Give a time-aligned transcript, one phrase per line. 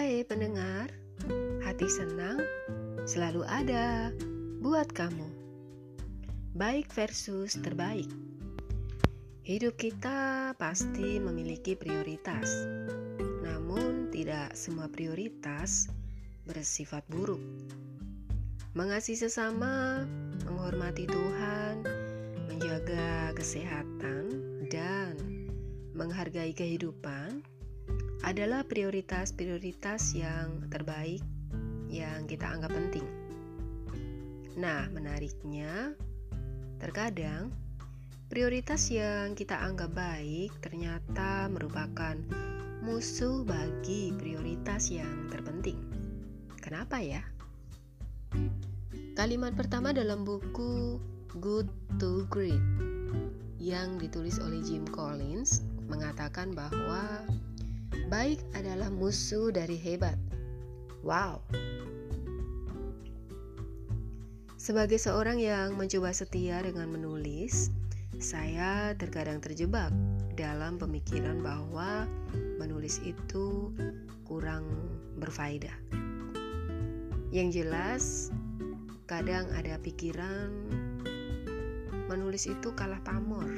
[0.00, 0.88] Hai pendengar,
[1.60, 2.40] hati senang
[3.04, 4.08] selalu ada
[4.64, 5.28] buat kamu.
[6.56, 8.08] Baik versus terbaik.
[9.44, 12.48] Hidup kita pasti memiliki prioritas.
[13.44, 15.92] Namun tidak semua prioritas
[16.48, 17.44] bersifat buruk.
[18.72, 20.08] Mengasihi sesama,
[20.48, 21.84] menghormati Tuhan,
[22.48, 24.32] menjaga kesehatan
[24.72, 25.12] dan
[25.92, 27.19] menghargai kehidupan
[28.30, 31.18] adalah prioritas-prioritas yang terbaik
[31.90, 33.02] yang kita anggap penting.
[34.54, 35.98] Nah, menariknya,
[36.78, 37.50] terkadang
[38.30, 42.14] prioritas yang kita anggap baik ternyata merupakan
[42.86, 45.82] musuh bagi prioritas yang terpenting.
[46.62, 47.26] Kenapa ya?
[49.18, 51.02] Kalimat pertama dalam buku
[51.42, 51.66] Good
[51.98, 52.62] to Great
[53.58, 57.26] yang ditulis oleh Jim Collins mengatakan bahwa
[58.10, 60.18] baik adalah musuh dari hebat.
[61.00, 61.40] Wow,
[64.60, 67.72] sebagai seorang yang mencoba setia dengan menulis,
[68.20, 69.88] saya terkadang terjebak
[70.36, 72.04] dalam pemikiran bahwa
[72.60, 73.72] menulis itu
[74.28, 74.68] kurang
[75.16, 75.72] berfaedah.
[77.32, 78.04] Yang jelas,
[79.08, 80.52] kadang ada pikiran
[82.12, 83.48] menulis itu kalah pamor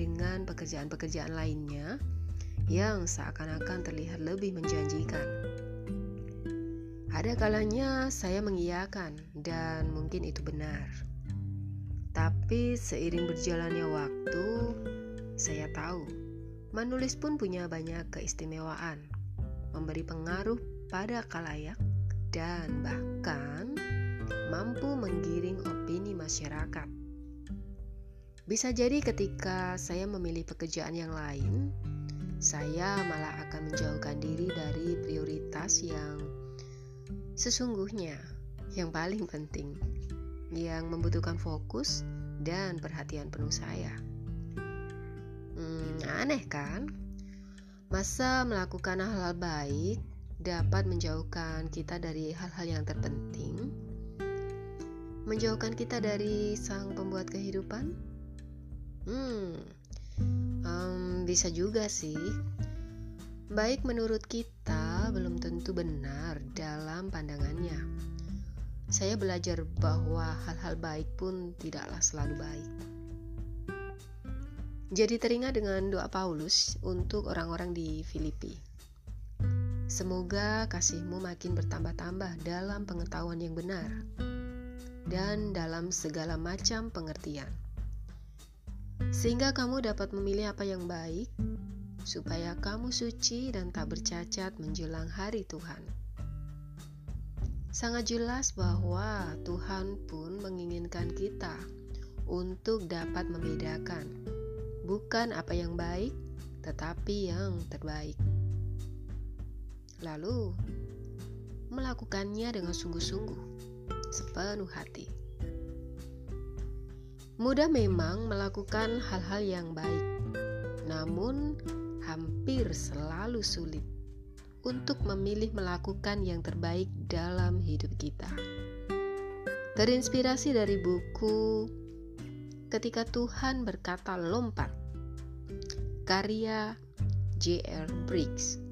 [0.00, 2.00] dengan pekerjaan-pekerjaan lainnya
[2.68, 5.24] yang seakan-akan terlihat lebih menjanjikan.
[7.08, 10.86] Ada kalanya saya mengiyakan dan mungkin itu benar.
[12.12, 14.46] Tapi seiring berjalannya waktu,
[15.40, 16.04] saya tahu
[16.76, 19.00] menulis pun punya banyak keistimewaan,
[19.72, 20.60] memberi pengaruh
[20.92, 21.80] pada kalayak
[22.28, 23.72] dan bahkan
[24.52, 26.88] mampu menggiring opini masyarakat.
[28.48, 31.72] Bisa jadi ketika saya memilih pekerjaan yang lain,
[32.38, 36.18] saya malah akan menjauhkan diri dari prioritas yang
[37.38, 38.18] Sesungguhnya,
[38.74, 39.78] yang paling penting,
[40.50, 42.02] yang membutuhkan fokus
[42.42, 43.94] dan perhatian penuh saya.
[45.54, 46.90] Hmm, aneh kan?
[47.94, 50.02] Masa melakukan hal-hal baik
[50.42, 53.70] dapat menjauhkan kita dari hal-hal yang terpenting?
[55.22, 57.94] Menjauhkan kita dari sang pembuat kehidupan?
[59.06, 59.62] Hmm,
[60.68, 62.18] um, bisa juga sih.
[63.48, 67.80] Baik menurut kita belum tentu benar dalam pandangannya.
[68.92, 72.70] Saya belajar bahwa hal-hal baik pun tidaklah selalu baik.
[74.88, 78.56] Jadi teringat dengan doa Paulus untuk orang-orang di Filipi.
[79.88, 83.88] Semoga kasihmu makin bertambah-tambah dalam pengetahuan yang benar
[85.08, 87.67] dan dalam segala macam pengertian.
[89.08, 91.32] Sehingga kamu dapat memilih apa yang baik
[92.08, 95.80] supaya kamu suci dan tak bercacat menjelang hari Tuhan.
[97.68, 101.52] Sangat jelas bahwa Tuhan pun menginginkan kita
[102.28, 104.08] untuk dapat membedakan
[104.88, 106.16] bukan apa yang baik,
[106.64, 108.16] tetapi yang terbaik.
[110.00, 110.56] Lalu,
[111.68, 113.40] melakukannya dengan sungguh-sungguh,
[114.08, 115.17] sepenuh hati.
[117.38, 120.06] Mudah memang melakukan hal-hal yang baik,
[120.90, 121.54] namun
[122.02, 123.86] hampir selalu sulit
[124.66, 128.26] untuk memilih melakukan yang terbaik dalam hidup kita.
[129.78, 131.70] Terinspirasi dari buku
[132.74, 134.74] Ketika Tuhan Berkata Lompat,
[136.10, 136.74] karya
[137.38, 137.86] J.R.
[138.10, 138.67] Briggs.